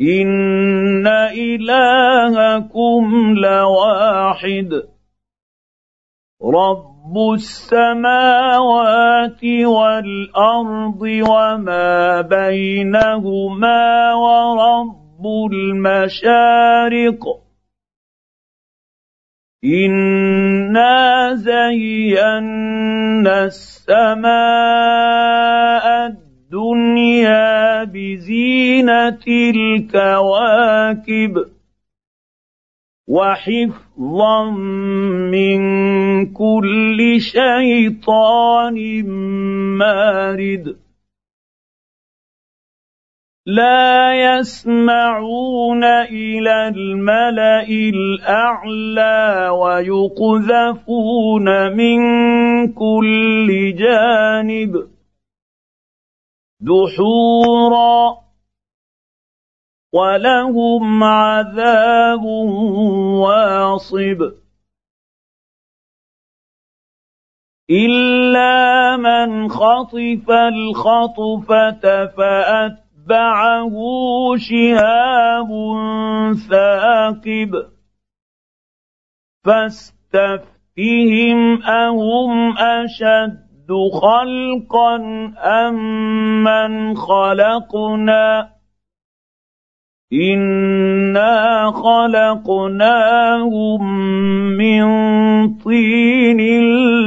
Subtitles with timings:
[0.00, 3.04] ان الهكم
[3.38, 4.70] لواحد
[6.42, 8.94] رب السماوات
[9.44, 17.24] والارض وما بينهما ورب المشارق
[19.64, 22.64] انا زينا
[23.44, 24.34] السماء
[28.84, 29.24] بزينه
[29.56, 31.34] الكواكب
[33.08, 34.50] وحفظا
[35.30, 35.60] من
[36.32, 39.06] كل شيطان
[39.78, 40.76] مارد.
[43.46, 50.96] لا يسمعون إلى الملأ الأعلى ويقذفون
[51.76, 51.98] من
[52.72, 54.88] كل جانب
[56.60, 58.23] دحورا.
[59.94, 62.24] ولهم عذاب
[63.22, 64.32] واصب.
[67.70, 73.74] الا من خطف الخطفه فاتبعه
[74.36, 75.50] شهاب
[76.50, 77.52] ثاقب.
[79.44, 84.96] فاستفتهم اهم اشد خلقا
[85.38, 85.74] أم
[86.44, 88.53] من خلقنا
[90.12, 93.82] انا خلقناهم
[94.56, 94.84] من
[95.58, 96.40] طين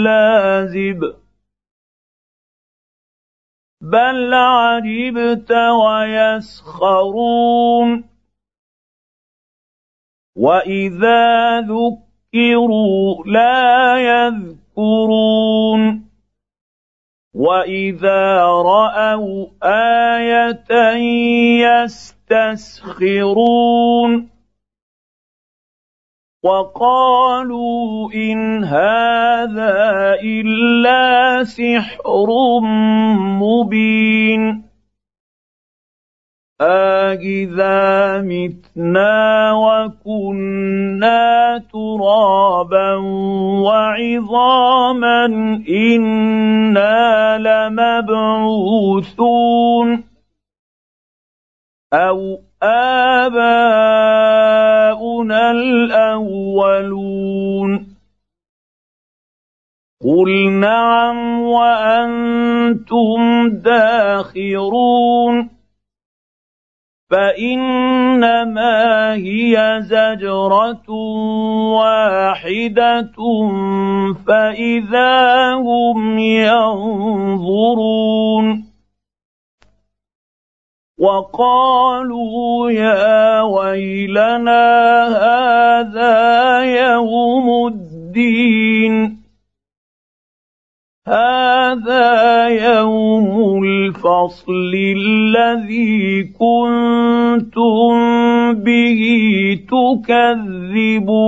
[0.03, 0.99] لازب
[3.81, 5.51] بل عجبت
[6.31, 7.49] ويسخرون
[10.35, 16.07] واذا ذكروا لا يذكرون
[17.33, 20.51] واذا راوا إيه
[22.31, 24.29] يستسخرون
[26.43, 32.59] وقالوا إن هذا إلا سحر
[33.41, 34.67] مبين.
[36.61, 41.23] أإذا متنا وكنا
[41.73, 42.95] ترابا
[43.63, 45.25] وعظاما
[45.69, 48.67] إنا لمبعوثون.
[51.93, 53.41] أو آباؤنا
[55.51, 57.07] الأولون
[60.03, 65.49] قل نعم وأنتم داخرون
[67.11, 70.89] فانما هي زجره
[71.71, 73.15] واحدة
[74.27, 77.87] فاذا هم ينظرون
[80.97, 84.63] وقالوا يا ويلنا
[85.07, 86.17] هذا
[86.63, 89.17] يوم الدين.
[91.07, 97.93] هذا يوم الفصل الذي كنتم
[98.53, 99.01] به
[100.07, 101.27] تكذبون.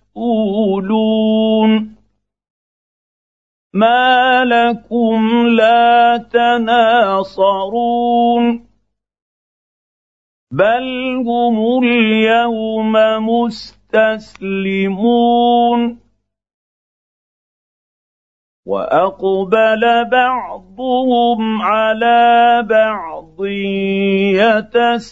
[0.15, 1.95] مسئولون
[3.73, 7.65] ما لكم لا تناصرون
[10.51, 12.93] بل هم اليوم
[13.29, 14.71] مستسلمون
[18.65, 23.45] وأقبل بعضهم على بعض
[24.35, 25.11] يتساءلون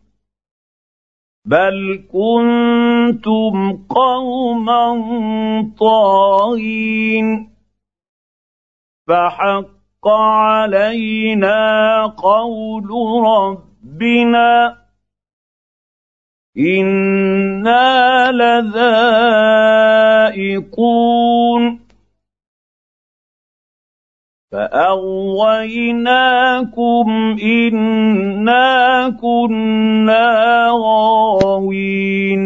[1.45, 4.83] بل كنتم قوما
[5.79, 7.51] طاغين
[9.07, 12.89] فحق علينا قول
[13.25, 14.77] ربنا
[16.57, 18.31] أنا
[20.31, 21.80] لذائقون
[24.51, 25.87] فاغويناكم
[27.43, 32.41] انا كنا غاوين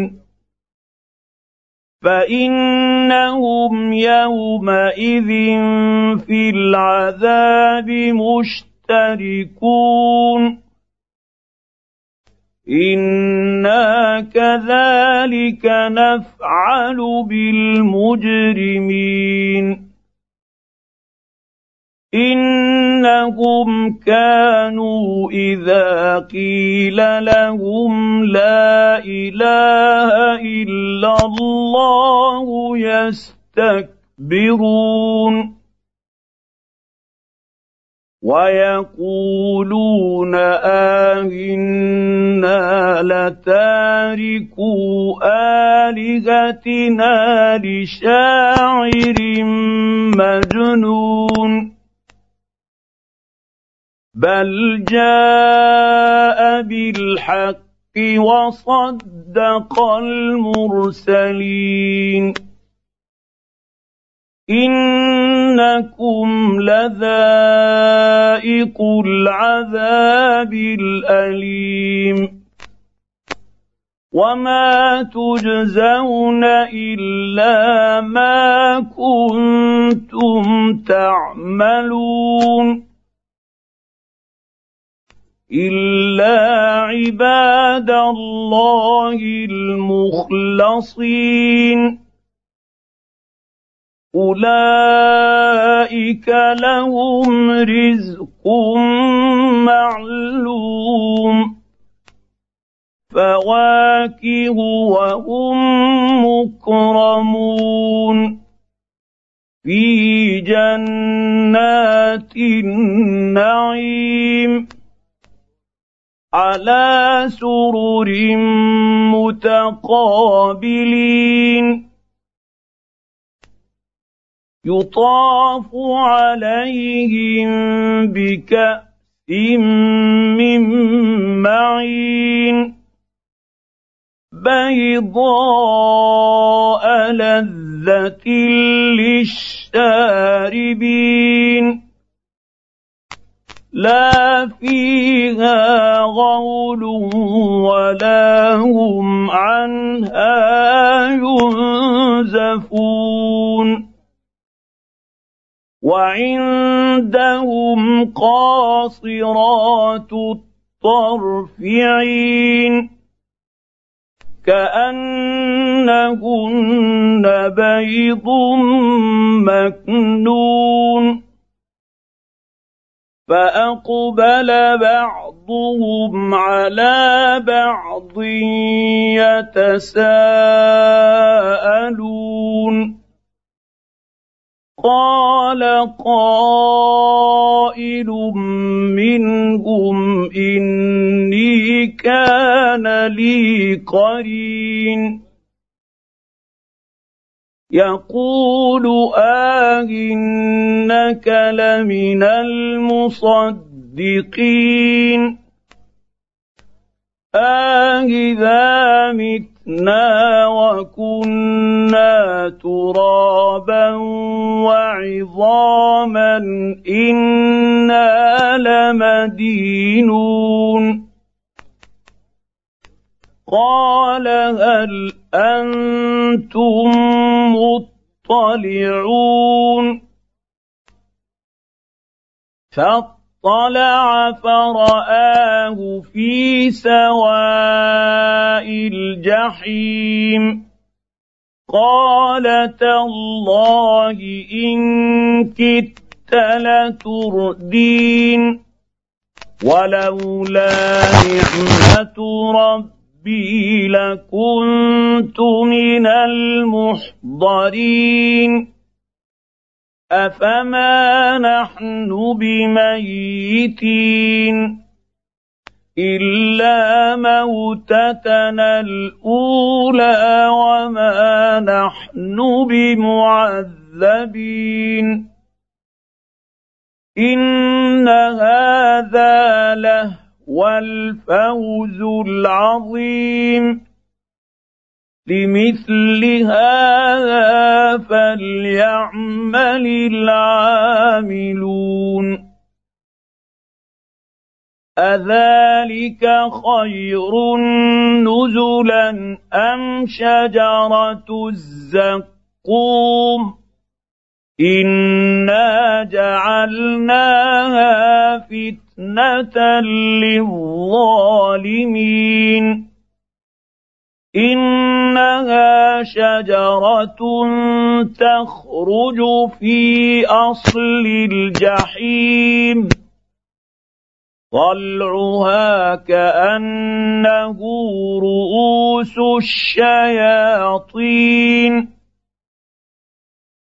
[2.02, 5.28] فانهم يومئذ
[6.26, 7.90] في العذاب
[8.90, 9.86] مشتركون
[12.70, 16.96] أنا كذلك نفعل
[17.28, 18.36] بالمجرمين
[23.06, 32.78] انهم كانوا إذا قيل لهم لا إله إلا الله
[33.58, 34.76] يستكبرون
[38.22, 39.54] ويقولون
[41.14, 41.82] آهنا
[43.02, 44.96] لتاركوا
[45.88, 47.14] آلهتنا
[47.64, 49.18] لشاعر
[50.18, 51.75] مجنون
[54.16, 57.56] بل جاء بالحق
[58.18, 59.80] وصدق
[61.02, 61.54] المرسلين
[64.50, 66.28] انكم
[66.60, 66.96] لذائق
[69.04, 72.46] العذاب الاليم
[74.12, 80.42] وما تجزون الا ما كنتم
[80.88, 82.85] تعملون
[85.52, 86.40] الا
[86.82, 89.18] عباد الله
[90.30, 90.86] المخلصين
[94.14, 95.48] اولئك
[96.60, 98.48] لهم رزق
[99.66, 101.56] معلوم
[103.14, 104.58] فواكه
[104.90, 105.56] وهم
[106.26, 108.18] مكرمون
[109.64, 113.96] في جنات النعيم
[116.36, 118.36] على سرر
[119.14, 121.66] متقابلين.
[124.64, 125.66] يطاف
[125.96, 127.50] عليهم
[128.06, 129.30] بكأس
[130.38, 130.62] من
[131.42, 132.76] معين.
[134.32, 138.28] بيضاء لذة
[138.98, 141.85] للشاربين.
[143.76, 146.84] لا فيها غول
[147.68, 150.34] ولا هم عنها
[152.24, 153.68] ينزفون.
[155.82, 157.80] وعندهم
[158.12, 162.90] قاصرات الطرف عين
[164.46, 165.92] كأنهن
[167.48, 168.28] بيض
[169.44, 171.25] مكنون.
[173.28, 178.22] فأقبل بعضهم على بعض
[179.18, 180.16] يتساءلون.
[184.84, 185.62] قال
[186.04, 187.26] قائل
[188.96, 195.25] منهم إني كان لي قرين.
[197.70, 203.66] يقول آه إنك لمن المصدقين
[207.34, 212.14] آه إذا متنا وكنا
[212.62, 213.94] ترابا
[214.66, 216.36] وعظاما
[216.88, 220.06] إنا لمدينون
[223.46, 226.90] قال هل أنتم
[228.28, 230.02] مطلعون.
[232.76, 240.70] فاطلع فرآه في سواء الجحيم.
[241.72, 244.18] قال تالله
[244.52, 248.62] إن كدت لتردين.
[249.64, 252.18] ولولا نعمة
[253.26, 256.06] ربي لكنت من
[257.26, 257.72] المحضرين
[260.12, 264.06] افما نحن بميتين
[265.98, 272.36] الا موتتنا الاولى وما نحن
[272.68, 274.26] بمعذبين
[277.18, 280.25] ان هذا لهو
[280.78, 283.86] الفوز العظيم.
[285.26, 291.46] لمثل هذا فليعمل العاملون.
[294.98, 296.26] أذلك
[296.64, 297.56] خير
[298.22, 303.40] نزلا أم شجرة الزقوم؟
[304.60, 307.86] إنا جعلناها
[308.98, 309.80] فتنه
[311.40, 312.64] للظالمين
[314.36, 317.16] انها شجره
[318.04, 322.88] تخرج في اصل الجحيم
[324.52, 327.58] طلعها كانه
[328.20, 330.76] رؤوس الشياطين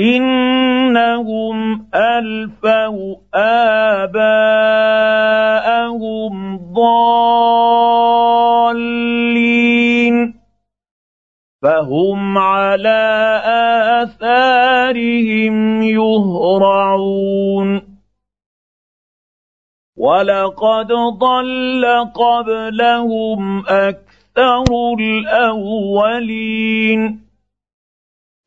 [0.00, 4.30] إنهم ألفوا آباءهم
[6.72, 7.20] ضالين.
[11.62, 13.42] فهم على
[14.02, 17.82] آثارهم يهرعون.
[19.96, 24.64] ولقد ضل قبلهم أكثر
[25.00, 27.29] الأولين.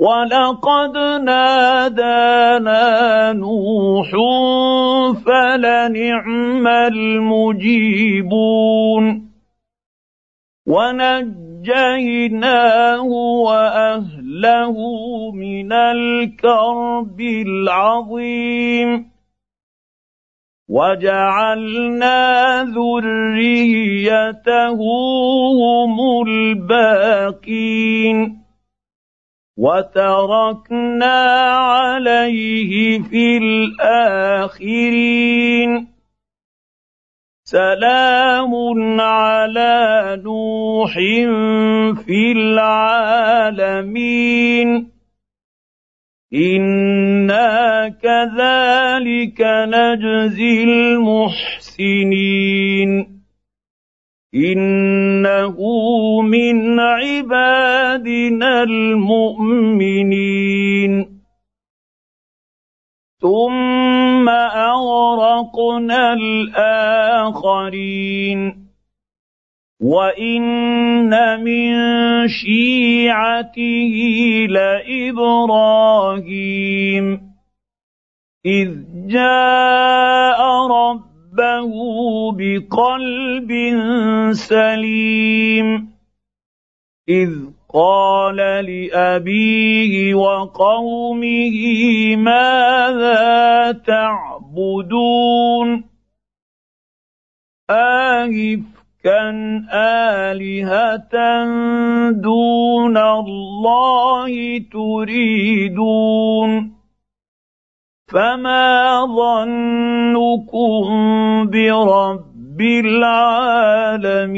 [0.00, 2.82] ولقد نادانا
[3.32, 4.10] نوح
[5.26, 9.04] فلنعم المجيبون
[10.66, 11.42] ونجيناه
[13.44, 14.74] واهله
[15.34, 19.10] من الكرب العظيم
[20.68, 22.18] وجعلنا
[22.64, 24.78] ذريته
[25.60, 25.96] هم
[26.28, 28.39] الباقين
[29.60, 31.20] وتركنا
[31.52, 34.80] عليه في الآخرين.
[37.44, 38.52] سلام
[39.00, 40.94] على نوح
[42.06, 43.70] في العالمين.
[46.34, 52.59] إنا كذلك نجزي المحسنين.
[54.34, 55.56] انه
[56.22, 60.00] من عبادنا المؤمنين.
[63.20, 67.50] ثم اغرقنا الاخرين.
[69.80, 71.72] وان من
[72.28, 73.94] شيعته
[74.50, 75.60] لابراهيم.
[78.46, 78.70] اذ
[79.06, 80.39] جاء
[81.40, 83.50] ربه بقلب
[84.32, 85.90] سليم.
[87.08, 87.30] إذ
[87.74, 91.56] قال لأبيه وقومه
[92.16, 95.84] ماذا تعبدون؟
[97.70, 99.30] آهفكا
[99.72, 101.44] آلهة
[102.10, 106.50] دون الله تريدون؟
[108.10, 110.82] فما ظنكم
[111.50, 114.32] برب العالمين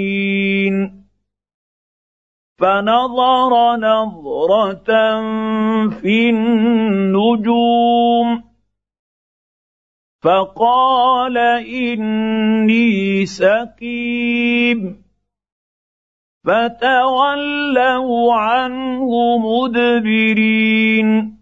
[2.58, 4.90] فنظر نظره
[5.88, 8.28] في النجوم
[10.22, 15.02] فقال اني سقيم
[16.44, 21.41] فتولوا عنه مدبرين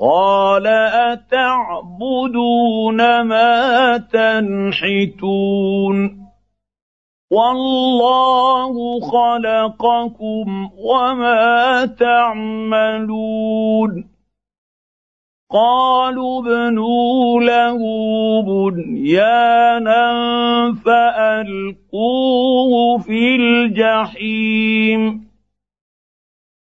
[0.00, 0.66] قال
[1.12, 5.96] أتعبدون ما تنحتون.
[7.32, 13.90] والله خلقكم وما تعملون.
[15.50, 17.78] قالوا ابنوا له
[18.42, 20.12] بنيانا
[20.86, 25.29] فألقوه في الجحيم.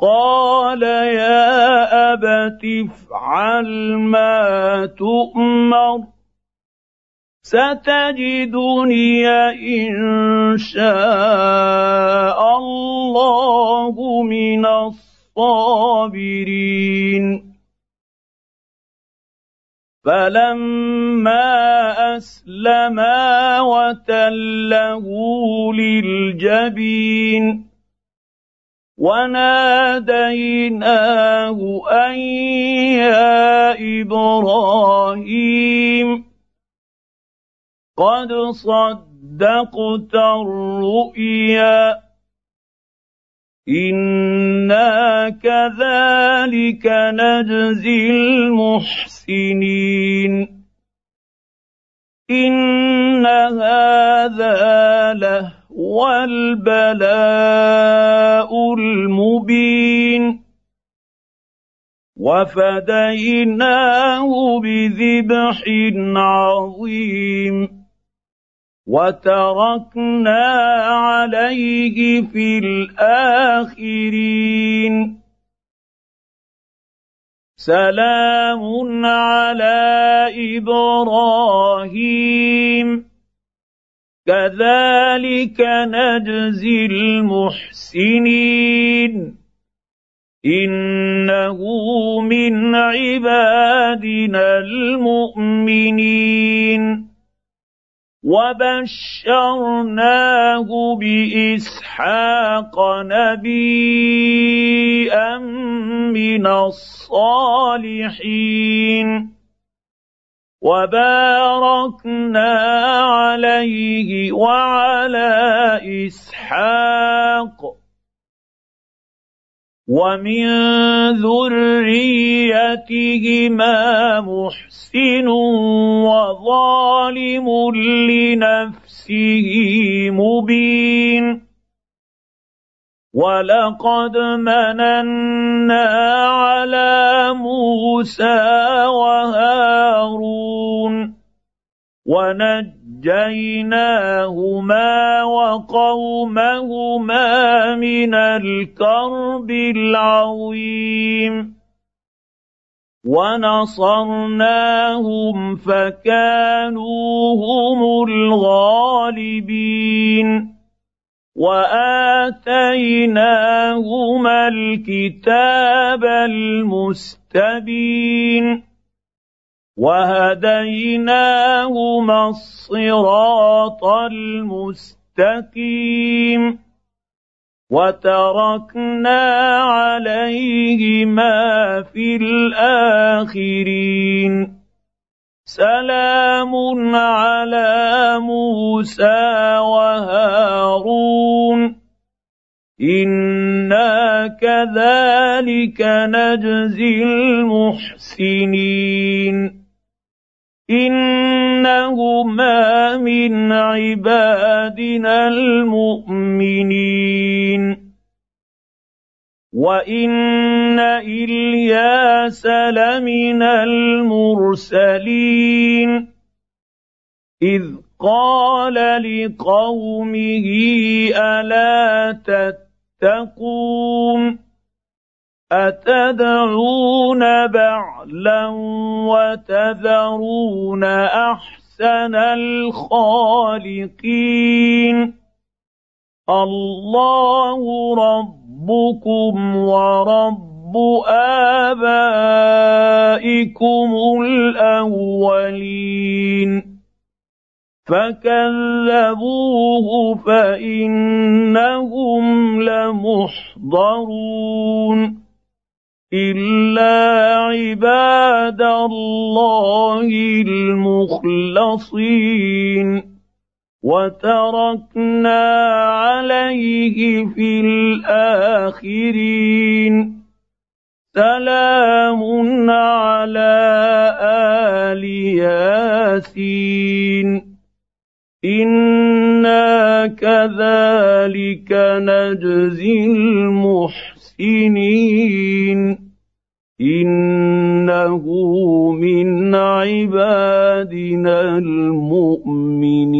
[0.00, 5.98] قال يا أبت افعل ما تؤمر
[7.42, 9.92] ستجدني إن
[10.56, 14.66] شاء الله من
[15.36, 16.60] الصابرين.
[20.04, 21.46] فلما
[22.16, 25.04] أسلما وتله
[25.74, 27.70] للجبين
[29.00, 30.28] وناديناه
[31.88, 32.18] أن
[33.00, 35.28] يا إبراهيم
[37.96, 41.80] قد صدقت الرؤيا
[43.68, 46.86] إنا كذلك
[47.20, 48.10] نجزي
[48.50, 49.54] المحسنين.
[52.30, 55.59] إن هذا لهو
[56.24, 57.40] البلاء
[58.74, 60.44] المبين
[62.20, 63.80] وفديناه
[64.60, 65.62] بذبح
[66.16, 67.80] عظيم
[68.86, 70.44] وتركنا
[70.84, 74.00] عليه في الآخرين.
[77.56, 78.62] سلام
[79.04, 81.90] على إبراهيم.
[84.26, 87.80] كذلك نجزي المحسنين.
[90.46, 91.58] إنه
[92.20, 97.10] من عبادنا المؤمنين.
[98.24, 99.28] وبشرناه
[101.00, 104.38] بإسحاق نبيا
[106.12, 109.39] من الصالحين.
[110.62, 112.52] وباركنا
[113.00, 117.80] عليه وعلى إسحاق
[119.88, 120.46] ومن
[121.16, 122.60] ذريتهما
[124.20, 125.28] محسن
[126.06, 127.48] وظالم
[128.10, 129.48] لنفسه
[130.10, 131.49] مبين
[133.14, 135.86] ولقد مننا
[136.26, 138.38] على موسى
[138.86, 140.40] وهارون
[142.06, 143.22] ونجيناهما
[145.24, 146.84] وقومهما
[147.74, 151.34] من الكرب العظيم
[153.06, 154.36] ونصرناهم
[155.56, 159.50] فكانوا هم الغالبين
[161.40, 162.48] وآتيناهما
[164.48, 167.44] الكتاب المستبين
[169.76, 171.08] وهديناهما
[172.28, 175.20] الصراط المستقيم
[177.70, 179.22] وتركنا
[179.62, 181.32] عليهما
[181.82, 183.50] في الآخرين
[185.50, 186.54] سلام
[186.94, 191.60] على موسى وهارون.
[192.80, 199.36] أنا كذلك نجزي المحسنين.
[200.70, 207.09] انهما من عبادنا المؤمنين.
[209.52, 215.10] وان الياس لمن المرسلين
[217.42, 217.62] اذ
[217.98, 220.46] قال لقومه
[221.16, 222.12] الا
[223.00, 224.38] تتقون
[225.52, 228.46] اتدعون بعلا
[229.10, 233.80] وتذرون احسن الخالقين
[236.28, 237.58] الله
[238.60, 240.76] ربكم ورب
[241.08, 241.88] آبائكم
[244.26, 246.50] الأولين.
[247.86, 252.24] فكذبوه فإنهم
[252.62, 255.20] لمحضرون.
[256.12, 260.08] إلا عباد الله
[260.46, 263.09] المخلصين.
[263.82, 265.40] وتركنا
[266.04, 267.60] عليه في
[268.70, 270.20] الاخرين
[271.14, 272.22] سلام
[272.70, 273.52] على
[274.92, 275.04] ال
[275.44, 277.28] ياسين
[278.44, 283.06] أنا كذلك نجزي
[284.40, 286.10] المحسنين
[286.80, 288.24] انه
[288.92, 293.19] من عبادنا المؤمنين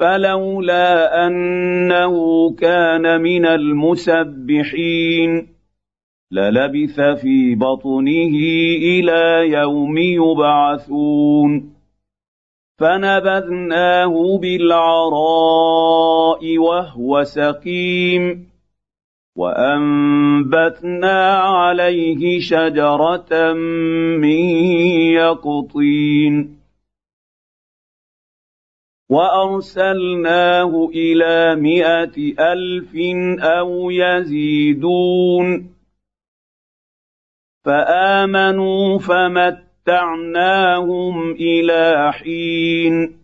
[0.00, 2.14] فلولا أنه
[2.54, 5.48] كان من المسبحين
[6.32, 8.34] للبث في بطنه
[8.82, 11.74] إلى يوم يبعثون
[12.78, 15.78] فنبذناه بالعراء
[16.58, 18.50] وهو سقيم
[19.36, 23.52] وأنبتنا عليه شجرة
[24.16, 24.40] من
[25.12, 26.59] يقطين
[29.10, 32.94] وأرسلناه إلى مائه ألف
[33.40, 35.74] أو يزيدون.
[37.64, 39.70] فآمنوا فمتعناهم
[41.32, 43.20] إلى حين.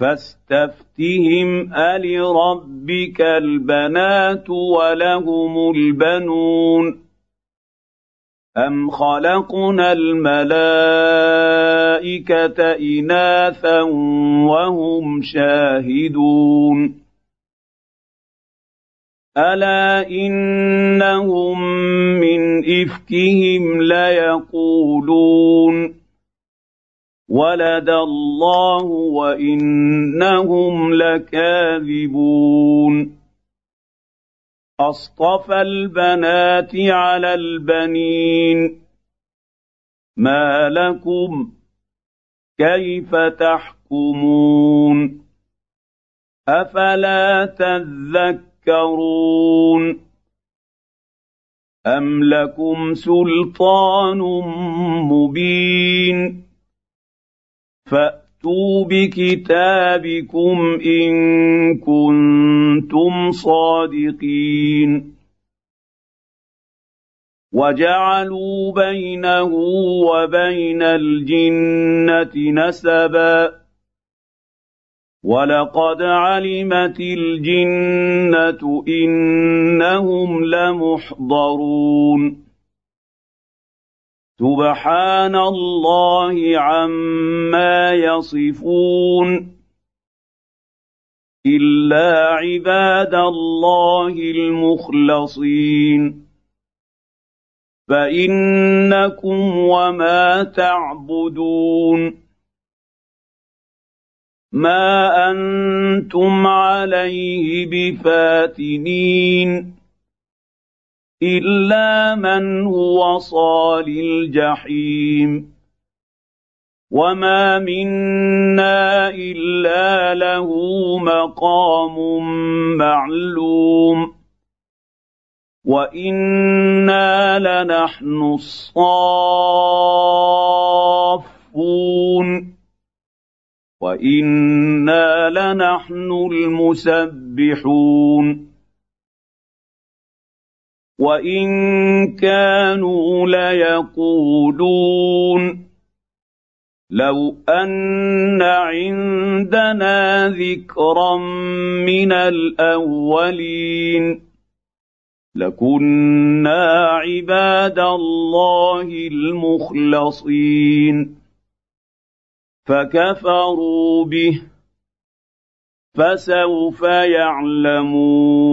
[0.00, 7.11] فاستفتهم ألربك البنات ولهم البنون.
[8.56, 10.62] ام خلقنا الملائكه
[12.72, 13.80] اناثا
[14.46, 17.02] وهم شاهدون
[19.36, 21.60] الا انهم
[22.20, 25.34] من افكهم ليقولون
[27.28, 28.84] ولد الله
[29.16, 32.42] وانهم لكاذبون
[34.80, 38.82] اصطفى البنات على البنين
[40.16, 41.52] ما لكم
[42.58, 45.26] كيف تحكمون
[46.48, 47.46] افلا
[48.66, 50.00] تذكرون
[51.86, 54.18] ام لكم سلطان
[55.10, 56.46] مبين
[58.42, 61.12] فاتوا بكتابكم ان
[61.78, 65.14] كنتم صادقين
[67.52, 69.54] وجعلوا بينه
[70.06, 73.62] وبين الجنه نسبا
[75.24, 81.72] ولقد علمت الجنه انهم لمحضرون
[84.38, 89.56] سبحان الله عما يصفون
[91.46, 96.02] الا عباد الله المخلصين
[97.88, 102.22] فانكم وما تعبدون
[104.52, 109.48] ما أنتم عليه بفاتنين
[111.22, 115.52] الا من هو صال الجحيم
[116.90, 120.48] وما منا الا له
[120.98, 121.96] مقام
[122.76, 124.14] معلوم
[125.64, 129.32] وأنا لنحن الصافون
[133.80, 137.72] وأنا لنحن المسبحون
[141.02, 144.72] وان كانوا ليقولون
[146.90, 151.16] لو ان عندنا ذكرا
[151.86, 153.52] من الاولين
[155.34, 160.56] لكنا عباد الله المخلصين
[162.66, 164.42] فكفروا به
[165.94, 166.82] فسوف
[167.18, 168.52] يعلمون